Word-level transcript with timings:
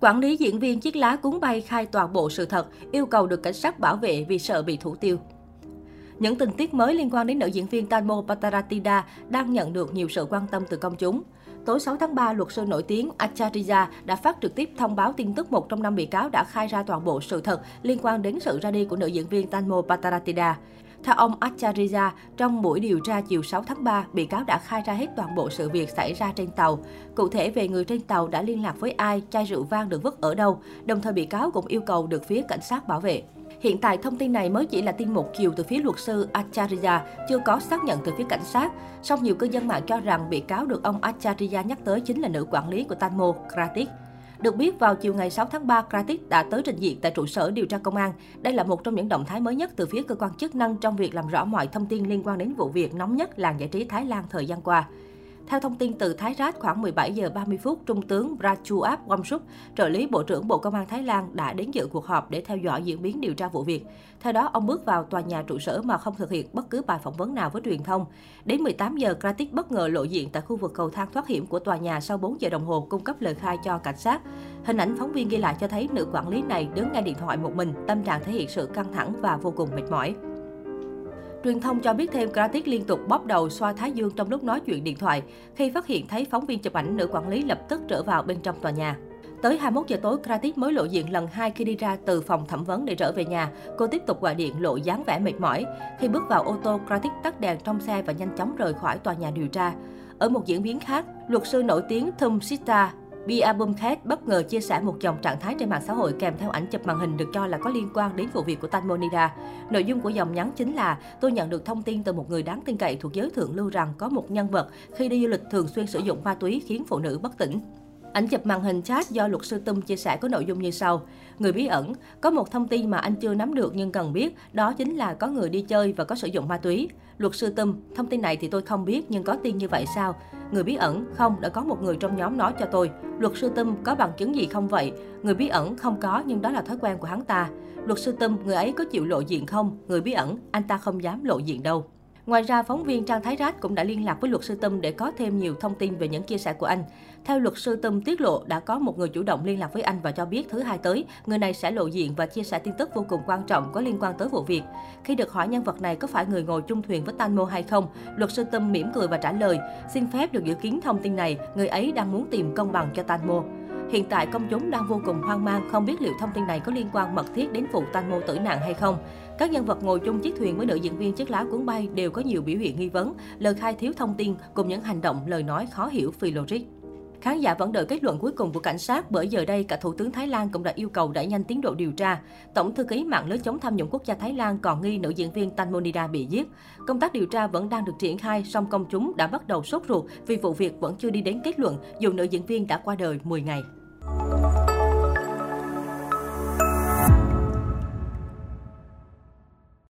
Quản 0.00 0.18
lý 0.18 0.36
diễn 0.36 0.58
viên 0.58 0.80
chiếc 0.80 0.96
lá 0.96 1.16
cuốn 1.16 1.40
bay 1.40 1.60
khai 1.60 1.86
toàn 1.86 2.12
bộ 2.12 2.30
sự 2.30 2.46
thật, 2.46 2.66
yêu 2.92 3.06
cầu 3.06 3.26
được 3.26 3.42
cảnh 3.42 3.54
sát 3.54 3.78
bảo 3.80 3.96
vệ 3.96 4.24
vì 4.28 4.38
sợ 4.38 4.62
bị 4.62 4.76
thủ 4.76 4.94
tiêu. 4.94 5.18
Những 6.18 6.38
tình 6.38 6.50
tiết 6.52 6.74
mới 6.74 6.94
liên 6.94 7.10
quan 7.10 7.26
đến 7.26 7.38
nữ 7.38 7.46
diễn 7.46 7.66
viên 7.66 7.86
Tanmo 7.86 8.24
Pataratida 8.28 9.06
đang 9.28 9.52
nhận 9.52 9.72
được 9.72 9.94
nhiều 9.94 10.08
sự 10.08 10.26
quan 10.30 10.46
tâm 10.50 10.62
từ 10.68 10.76
công 10.76 10.96
chúng. 10.96 11.22
Tối 11.64 11.80
6 11.80 11.96
tháng 11.96 12.14
3, 12.14 12.32
luật 12.32 12.52
sư 12.52 12.64
nổi 12.68 12.82
tiếng 12.82 13.10
Acharya 13.16 13.90
đã 14.04 14.16
phát 14.16 14.36
trực 14.42 14.54
tiếp 14.54 14.70
thông 14.76 14.96
báo 14.96 15.12
tin 15.12 15.34
tức 15.34 15.52
một 15.52 15.68
trong 15.68 15.82
năm 15.82 15.94
bị 15.94 16.06
cáo 16.06 16.28
đã 16.28 16.44
khai 16.44 16.66
ra 16.66 16.82
toàn 16.82 17.04
bộ 17.04 17.20
sự 17.20 17.40
thật 17.40 17.60
liên 17.82 17.98
quan 18.02 18.22
đến 18.22 18.40
sự 18.40 18.58
ra 18.62 18.70
đi 18.70 18.84
của 18.84 18.96
nữ 18.96 19.06
diễn 19.06 19.28
viên 19.28 19.46
Tanmo 19.46 19.82
Pataratida. 19.88 20.58
Theo 21.04 21.14
ông 21.14 21.34
Acharya, 21.40 22.14
trong 22.36 22.62
buổi 22.62 22.80
điều 22.80 23.00
tra 23.00 23.20
chiều 23.20 23.42
6 23.42 23.62
tháng 23.62 23.84
3, 23.84 24.06
bị 24.12 24.26
cáo 24.26 24.44
đã 24.44 24.58
khai 24.58 24.82
ra 24.86 24.92
hết 24.92 25.06
toàn 25.16 25.34
bộ 25.34 25.50
sự 25.50 25.70
việc 25.70 25.90
xảy 25.90 26.12
ra 26.12 26.32
trên 26.36 26.48
tàu. 26.50 26.78
Cụ 27.14 27.28
thể 27.28 27.50
về 27.50 27.68
người 27.68 27.84
trên 27.84 28.00
tàu 28.00 28.28
đã 28.28 28.42
liên 28.42 28.62
lạc 28.62 28.80
với 28.80 28.90
ai, 28.90 29.22
chai 29.30 29.44
rượu 29.44 29.62
vang 29.62 29.88
được 29.88 30.02
vứt 30.02 30.20
ở 30.20 30.34
đâu. 30.34 30.60
Đồng 30.84 31.00
thời 31.00 31.12
bị 31.12 31.26
cáo 31.26 31.50
cũng 31.50 31.66
yêu 31.66 31.80
cầu 31.80 32.06
được 32.06 32.26
phía 32.26 32.42
cảnh 32.48 32.60
sát 32.62 32.88
bảo 32.88 33.00
vệ. 33.00 33.22
Hiện 33.60 33.78
tại 33.78 33.96
thông 33.96 34.16
tin 34.16 34.32
này 34.32 34.50
mới 34.50 34.66
chỉ 34.66 34.82
là 34.82 34.92
tin 34.92 35.14
một 35.14 35.26
chiều 35.36 35.52
từ 35.56 35.64
phía 35.64 35.78
luật 35.78 35.98
sư 35.98 36.28
Acharya, 36.32 37.04
chưa 37.28 37.38
có 37.38 37.60
xác 37.60 37.84
nhận 37.84 37.98
từ 38.04 38.12
phía 38.18 38.24
cảnh 38.28 38.44
sát. 38.44 38.72
Song 39.02 39.22
nhiều 39.22 39.34
cư 39.34 39.46
dân 39.46 39.68
mạng 39.68 39.82
cho 39.86 40.00
rằng 40.00 40.30
bị 40.30 40.40
cáo 40.40 40.66
được 40.66 40.82
ông 40.82 41.00
Acharya 41.00 41.62
nhắc 41.62 41.78
tới 41.84 42.00
chính 42.00 42.20
là 42.20 42.28
nữ 42.28 42.46
quản 42.50 42.68
lý 42.68 42.84
của 42.84 42.94
Tanmo, 42.94 43.34
Kratik. 43.54 43.88
Được 44.40 44.56
biết, 44.56 44.78
vào 44.78 44.94
chiều 44.94 45.14
ngày 45.14 45.30
6 45.30 45.46
tháng 45.46 45.66
3, 45.66 45.82
Kratik 45.82 46.28
đã 46.28 46.42
tới 46.42 46.62
trình 46.64 46.76
diện 46.76 46.98
tại 47.00 47.12
trụ 47.14 47.26
sở 47.26 47.50
điều 47.50 47.66
tra 47.66 47.78
công 47.78 47.96
an. 47.96 48.12
Đây 48.42 48.52
là 48.52 48.64
một 48.64 48.84
trong 48.84 48.94
những 48.94 49.08
động 49.08 49.24
thái 49.24 49.40
mới 49.40 49.54
nhất 49.54 49.70
từ 49.76 49.86
phía 49.86 50.02
cơ 50.02 50.14
quan 50.14 50.34
chức 50.34 50.54
năng 50.54 50.76
trong 50.76 50.96
việc 50.96 51.14
làm 51.14 51.28
rõ 51.28 51.44
mọi 51.44 51.66
thông 51.66 51.86
tin 51.86 52.04
liên 52.04 52.22
quan 52.24 52.38
đến 52.38 52.54
vụ 52.54 52.68
việc 52.68 52.94
nóng 52.94 53.16
nhất 53.16 53.38
làng 53.38 53.60
giải 53.60 53.68
trí 53.68 53.84
Thái 53.84 54.04
Lan 54.04 54.24
thời 54.30 54.46
gian 54.46 54.60
qua. 54.62 54.88
Theo 55.48 55.60
thông 55.60 55.76
tin 55.76 55.92
từ 55.98 56.14
Thái 56.14 56.34
Rát, 56.38 56.58
khoảng 56.58 56.82
17 56.82 57.12
giờ 57.12 57.30
30 57.34 57.58
phút, 57.58 57.78
Trung 57.86 58.02
tướng 58.02 58.36
Prachuap 58.38 59.08
Wamsuk, 59.08 59.38
trợ 59.76 59.88
lý 59.88 60.06
Bộ 60.06 60.22
trưởng 60.22 60.48
Bộ 60.48 60.58
Công 60.58 60.74
an 60.74 60.86
Thái 60.86 61.02
Lan 61.02 61.28
đã 61.32 61.52
đến 61.52 61.70
dự 61.70 61.86
cuộc 61.86 62.06
họp 62.06 62.30
để 62.30 62.40
theo 62.40 62.56
dõi 62.56 62.82
diễn 62.82 63.02
biến 63.02 63.20
điều 63.20 63.34
tra 63.34 63.48
vụ 63.48 63.62
việc. 63.62 63.84
Theo 64.20 64.32
đó, 64.32 64.50
ông 64.52 64.66
bước 64.66 64.84
vào 64.84 65.04
tòa 65.04 65.20
nhà 65.20 65.42
trụ 65.42 65.58
sở 65.58 65.82
mà 65.84 65.98
không 65.98 66.14
thực 66.16 66.30
hiện 66.30 66.46
bất 66.52 66.70
cứ 66.70 66.82
bài 66.82 66.98
phỏng 67.02 67.16
vấn 67.16 67.34
nào 67.34 67.50
với 67.50 67.62
truyền 67.64 67.82
thông. 67.82 68.06
Đến 68.44 68.62
18 68.62 68.96
giờ, 68.96 69.14
Kratik 69.20 69.52
bất 69.52 69.72
ngờ 69.72 69.88
lộ 69.88 70.02
diện 70.02 70.28
tại 70.32 70.42
khu 70.42 70.56
vực 70.56 70.72
cầu 70.74 70.90
thang 70.90 71.08
thoát 71.12 71.26
hiểm 71.26 71.46
của 71.46 71.58
tòa 71.58 71.76
nhà 71.76 72.00
sau 72.00 72.18
4 72.18 72.40
giờ 72.40 72.48
đồng 72.48 72.64
hồ 72.64 72.86
cung 72.90 73.04
cấp 73.04 73.16
lời 73.20 73.34
khai 73.34 73.56
cho 73.64 73.78
cảnh 73.78 73.98
sát. 73.98 74.20
Hình 74.64 74.76
ảnh 74.76 74.96
phóng 74.98 75.12
viên 75.12 75.28
ghi 75.28 75.36
lại 75.36 75.56
cho 75.60 75.68
thấy 75.68 75.88
nữ 75.92 76.06
quản 76.12 76.28
lý 76.28 76.42
này 76.42 76.68
đứng 76.74 76.92
ngay 76.92 77.02
điện 77.02 77.16
thoại 77.20 77.36
một 77.36 77.54
mình, 77.54 77.72
tâm 77.86 78.02
trạng 78.02 78.24
thể 78.24 78.32
hiện 78.32 78.48
sự 78.48 78.66
căng 78.66 78.92
thẳng 78.92 79.12
và 79.20 79.36
vô 79.36 79.52
cùng 79.56 79.68
mệt 79.76 79.90
mỏi. 79.90 80.14
Truyền 81.46 81.60
thông 81.60 81.80
cho 81.80 81.94
biết 81.94 82.12
thêm 82.12 82.32
Kratik 82.32 82.68
liên 82.68 82.84
tục 82.84 83.00
bóp 83.08 83.26
đầu 83.26 83.50
xoa 83.50 83.72
thái 83.72 83.92
dương 83.92 84.10
trong 84.16 84.30
lúc 84.30 84.44
nói 84.44 84.60
chuyện 84.60 84.84
điện 84.84 84.96
thoại. 84.96 85.22
Khi 85.54 85.70
phát 85.70 85.86
hiện 85.86 86.06
thấy 86.06 86.26
phóng 86.30 86.46
viên 86.46 86.58
chụp 86.58 86.72
ảnh, 86.72 86.96
nữ 86.96 87.08
quản 87.12 87.28
lý 87.28 87.42
lập 87.42 87.58
tức 87.68 87.80
trở 87.88 88.02
vào 88.02 88.22
bên 88.22 88.38
trong 88.42 88.60
tòa 88.60 88.70
nhà. 88.70 88.96
Tới 89.42 89.58
21 89.58 89.88
giờ 89.88 89.96
tối, 90.02 90.16
Kratik 90.24 90.58
mới 90.58 90.72
lộ 90.72 90.84
diện 90.84 91.12
lần 91.12 91.26
hai 91.26 91.50
khi 91.50 91.64
đi 91.64 91.76
ra 91.76 91.96
từ 92.06 92.20
phòng 92.20 92.46
thẩm 92.46 92.64
vấn 92.64 92.84
để 92.84 92.94
trở 92.94 93.12
về 93.12 93.24
nhà. 93.24 93.50
Cô 93.78 93.86
tiếp 93.86 94.02
tục 94.06 94.22
gọi 94.22 94.34
điện 94.34 94.62
lộ 94.62 94.76
dáng 94.76 95.02
vẻ 95.06 95.18
mệt 95.18 95.40
mỏi. 95.40 95.64
Khi 95.98 96.08
bước 96.08 96.22
vào 96.28 96.42
ô 96.42 96.56
tô, 96.62 96.80
Kratik 96.86 97.12
tắt 97.22 97.40
đèn 97.40 97.58
trong 97.64 97.80
xe 97.80 98.02
và 98.02 98.12
nhanh 98.12 98.36
chóng 98.36 98.56
rời 98.56 98.74
khỏi 98.74 98.98
tòa 98.98 99.14
nhà 99.14 99.30
điều 99.30 99.48
tra. 99.48 99.72
Ở 100.18 100.28
một 100.28 100.46
diễn 100.46 100.62
biến 100.62 100.80
khác, 100.80 101.06
luật 101.28 101.46
sư 101.46 101.62
nổi 101.62 101.82
tiếng 101.88 102.10
Thum 102.18 102.40
Sita 102.40 102.92
Bia 103.26 103.52
Bumkhet 103.58 104.04
bất 104.04 104.28
ngờ 104.28 104.42
chia 104.42 104.60
sẻ 104.60 104.80
một 104.80 105.00
dòng 105.00 105.16
trạng 105.22 105.40
thái 105.40 105.54
trên 105.58 105.68
mạng 105.68 105.82
xã 105.86 105.92
hội 105.92 106.14
kèm 106.18 106.34
theo 106.38 106.50
ảnh 106.50 106.66
chụp 106.66 106.86
màn 106.86 106.98
hình 106.98 107.16
được 107.16 107.28
cho 107.34 107.46
là 107.46 107.58
có 107.58 107.70
liên 107.70 107.88
quan 107.94 108.16
đến 108.16 108.28
vụ 108.32 108.42
việc 108.42 108.60
của 108.60 108.68
Tanmonida. 108.68 109.34
Nội 109.70 109.84
dung 109.84 110.00
của 110.00 110.08
dòng 110.08 110.34
nhắn 110.34 110.50
chính 110.56 110.74
là 110.74 110.98
tôi 111.20 111.32
nhận 111.32 111.50
được 111.50 111.64
thông 111.64 111.82
tin 111.82 112.02
từ 112.02 112.12
một 112.12 112.30
người 112.30 112.42
đáng 112.42 112.60
tin 112.64 112.76
cậy 112.76 112.96
thuộc 112.96 113.12
giới 113.12 113.30
thượng 113.30 113.56
lưu 113.56 113.68
rằng 113.68 113.92
có 113.98 114.08
một 114.08 114.30
nhân 114.30 114.48
vật 114.48 114.68
khi 114.96 115.08
đi 115.08 115.22
du 115.22 115.28
lịch 115.28 115.42
thường 115.50 115.68
xuyên 115.68 115.86
sử 115.86 115.98
dụng 115.98 116.24
ma 116.24 116.34
túy 116.34 116.62
khiến 116.66 116.84
phụ 116.88 116.98
nữ 116.98 117.18
bất 117.22 117.38
tỉnh. 117.38 117.60
Ảnh 118.12 118.28
chụp 118.28 118.46
màn 118.46 118.62
hình 118.62 118.82
chat 118.82 119.10
do 119.10 119.28
luật 119.28 119.44
sư 119.44 119.58
Tum 119.58 119.80
chia 119.80 119.96
sẻ 119.96 120.16
có 120.16 120.28
nội 120.28 120.44
dung 120.44 120.62
như 120.62 120.70
sau. 120.70 121.02
Người 121.38 121.52
bí 121.52 121.66
ẩn, 121.66 121.92
có 122.20 122.30
một 122.30 122.50
thông 122.50 122.68
tin 122.68 122.90
mà 122.90 122.98
anh 122.98 123.14
chưa 123.16 123.34
nắm 123.34 123.54
được 123.54 123.72
nhưng 123.74 123.92
cần 123.92 124.12
biết, 124.12 124.36
đó 124.52 124.72
chính 124.72 124.96
là 124.96 125.14
có 125.14 125.26
người 125.26 125.48
đi 125.48 125.60
chơi 125.60 125.92
và 125.92 126.04
có 126.04 126.14
sử 126.14 126.28
dụng 126.28 126.48
ma 126.48 126.58
túy. 126.58 126.88
Luật 127.18 127.34
sư 127.34 127.50
Tum, 127.50 127.74
thông 127.94 128.06
tin 128.06 128.22
này 128.22 128.36
thì 128.36 128.48
tôi 128.48 128.62
không 128.62 128.84
biết 128.84 129.02
nhưng 129.08 129.24
có 129.24 129.36
tin 129.42 129.58
như 129.58 129.68
vậy 129.68 129.84
sao? 129.94 130.14
Người 130.52 130.62
bí 130.62 130.74
ẩn, 130.74 131.04
không, 131.14 131.40
đã 131.40 131.48
có 131.48 131.64
một 131.64 131.82
người 131.82 131.96
trong 131.96 132.16
nhóm 132.16 132.36
nói 132.36 132.52
cho 132.58 132.66
tôi. 132.66 132.90
Luật 133.18 133.32
sư 133.36 133.50
tâm 133.54 133.76
có 133.84 133.94
bằng 133.94 134.12
chứng 134.16 134.34
gì 134.34 134.46
không 134.46 134.68
vậy? 134.68 134.92
Người 135.22 135.34
bí 135.34 135.48
ẩn 135.48 135.76
không 135.76 136.00
có 136.00 136.22
nhưng 136.26 136.42
đó 136.42 136.50
là 136.50 136.62
thói 136.62 136.76
quen 136.80 136.98
của 136.98 137.06
hắn 137.06 137.24
ta. 137.24 137.50
Luật 137.86 137.98
sư 137.98 138.12
tâm 138.12 138.36
người 138.44 138.54
ấy 138.54 138.72
có 138.72 138.84
chịu 138.84 139.04
lộ 139.04 139.20
diện 139.20 139.46
không? 139.46 139.78
Người 139.88 140.00
bí 140.00 140.12
ẩn, 140.12 140.38
anh 140.50 140.62
ta 140.68 140.78
không 140.78 141.02
dám 141.02 141.24
lộ 141.24 141.38
diện 141.38 141.62
đâu. 141.62 141.86
Ngoài 142.26 142.42
ra, 142.42 142.62
phóng 142.62 142.84
viên 142.84 143.04
Trang 143.04 143.22
Thái 143.22 143.36
Rát 143.38 143.60
cũng 143.60 143.74
đã 143.74 143.84
liên 143.84 144.04
lạc 144.04 144.20
với 144.20 144.30
luật 144.30 144.44
sư 144.44 144.54
Tâm 144.54 144.80
để 144.80 144.92
có 144.92 145.12
thêm 145.18 145.38
nhiều 145.38 145.54
thông 145.60 145.74
tin 145.74 145.96
về 145.96 146.08
những 146.08 146.22
chia 146.22 146.38
sẻ 146.38 146.52
của 146.52 146.66
anh. 146.66 146.84
Theo 147.24 147.38
luật 147.38 147.54
sư 147.56 147.76
Tâm 147.76 148.02
tiết 148.02 148.20
lộ, 148.20 148.42
đã 148.46 148.60
có 148.60 148.78
một 148.78 148.98
người 148.98 149.08
chủ 149.08 149.22
động 149.22 149.44
liên 149.44 149.60
lạc 149.60 149.72
với 149.72 149.82
anh 149.82 150.00
và 150.02 150.12
cho 150.12 150.26
biết 150.26 150.46
thứ 150.50 150.62
hai 150.62 150.78
tới, 150.78 151.04
người 151.26 151.38
này 151.38 151.54
sẽ 151.54 151.70
lộ 151.70 151.86
diện 151.86 152.14
và 152.16 152.26
chia 152.26 152.42
sẻ 152.42 152.58
tin 152.58 152.74
tức 152.78 152.94
vô 152.94 153.04
cùng 153.08 153.20
quan 153.26 153.42
trọng 153.46 153.72
có 153.72 153.80
liên 153.80 153.96
quan 154.00 154.14
tới 154.18 154.28
vụ 154.28 154.42
việc. 154.42 154.62
Khi 155.04 155.14
được 155.14 155.32
hỏi 155.32 155.48
nhân 155.48 155.62
vật 155.62 155.80
này 155.80 155.96
có 155.96 156.06
phải 156.06 156.26
người 156.26 156.42
ngồi 156.42 156.62
chung 156.62 156.82
thuyền 156.82 157.04
với 157.04 157.14
Tanmo 157.18 157.44
hay 157.44 157.62
không, 157.62 157.88
luật 158.16 158.32
sư 158.32 158.44
Tâm 158.44 158.72
mỉm 158.72 158.90
cười 158.94 159.08
và 159.08 159.16
trả 159.16 159.32
lời, 159.32 159.58
xin 159.94 160.06
phép 160.06 160.32
được 160.32 160.44
dự 160.44 160.54
kiến 160.54 160.80
thông 160.80 161.02
tin 161.02 161.16
này, 161.16 161.38
người 161.54 161.68
ấy 161.68 161.92
đang 161.92 162.12
muốn 162.12 162.26
tìm 162.30 162.54
công 162.54 162.72
bằng 162.72 162.90
cho 162.94 163.02
Tanmo. 163.02 163.42
Hiện 163.90 164.04
tại 164.10 164.26
công 164.26 164.48
chúng 164.50 164.70
đang 164.70 164.86
vô 164.86 165.00
cùng 165.04 165.22
hoang 165.22 165.44
mang, 165.44 165.68
không 165.72 165.86
biết 165.86 166.02
liệu 166.02 166.12
thông 166.20 166.30
tin 166.34 166.46
này 166.46 166.60
có 166.60 166.72
liên 166.72 166.86
quan 166.92 167.14
mật 167.14 167.26
thiết 167.34 167.52
đến 167.52 167.66
vụ 167.72 167.82
tan 167.92 168.10
mô 168.10 168.20
tử 168.20 168.38
nạn 168.38 168.58
hay 168.60 168.74
không. 168.74 168.98
Các 169.38 169.50
nhân 169.50 169.64
vật 169.64 169.82
ngồi 169.82 170.00
chung 170.00 170.20
chiếc 170.20 170.36
thuyền 170.36 170.56
với 170.56 170.66
nữ 170.66 170.74
diễn 170.74 170.98
viên 170.98 171.12
chiếc 171.12 171.30
lá 171.30 171.44
cuốn 171.50 171.66
bay 171.66 171.88
đều 171.94 172.10
có 172.10 172.22
nhiều 172.22 172.42
biểu 172.42 172.58
hiện 172.58 172.76
nghi 172.78 172.88
vấn, 172.88 173.14
lời 173.38 173.54
khai 173.54 173.74
thiếu 173.74 173.92
thông 173.96 174.14
tin 174.14 174.34
cùng 174.54 174.68
những 174.68 174.82
hành 174.82 175.00
động, 175.00 175.20
lời 175.26 175.42
nói 175.42 175.66
khó 175.66 175.86
hiểu 175.86 176.10
phi 176.10 176.30
logic. 176.30 176.60
Khán 177.26 177.40
giả 177.40 177.54
vẫn 177.54 177.72
đợi 177.72 177.84
kết 177.84 178.04
luận 178.04 178.18
cuối 178.18 178.32
cùng 178.32 178.52
của 178.52 178.60
cảnh 178.60 178.78
sát 178.78 179.10
bởi 179.10 179.28
giờ 179.28 179.44
đây 179.44 179.64
cả 179.64 179.76
Thủ 179.76 179.92
tướng 179.92 180.12
Thái 180.12 180.26
Lan 180.26 180.48
cũng 180.48 180.62
đã 180.62 180.72
yêu 180.74 180.88
cầu 180.88 181.12
đẩy 181.12 181.26
nhanh 181.26 181.44
tiến 181.44 181.60
độ 181.60 181.74
điều 181.74 181.92
tra. 181.92 182.20
Tổng 182.54 182.74
thư 182.74 182.84
ký 182.84 183.04
mạng 183.04 183.28
lưới 183.28 183.38
chống 183.38 183.58
tham 183.58 183.76
nhũng 183.76 183.88
quốc 183.90 184.04
gia 184.04 184.14
Thái 184.14 184.32
Lan 184.32 184.58
còn 184.58 184.82
nghi 184.82 184.98
nữ 184.98 185.10
diễn 185.10 185.32
viên 185.32 185.50
Tanmonida 185.50 186.06
bị 186.06 186.26
giết. 186.30 186.46
Công 186.86 187.00
tác 187.00 187.12
điều 187.12 187.26
tra 187.26 187.46
vẫn 187.46 187.68
đang 187.68 187.84
được 187.84 187.92
triển 187.98 188.18
khai, 188.18 188.44
song 188.44 188.66
công 188.70 188.84
chúng 188.90 189.16
đã 189.16 189.26
bắt 189.26 189.46
đầu 189.46 189.62
sốt 189.62 189.82
ruột 189.88 190.04
vì 190.26 190.36
vụ 190.36 190.52
việc 190.52 190.80
vẫn 190.80 190.96
chưa 190.98 191.10
đi 191.10 191.20
đến 191.20 191.40
kết 191.44 191.58
luận 191.60 191.78
dù 192.00 192.12
nữ 192.12 192.24
diễn 192.24 192.46
viên 192.46 192.66
đã 192.66 192.80
qua 192.84 192.94
đời 192.94 193.18
10 193.24 193.42
ngày. 193.42 193.62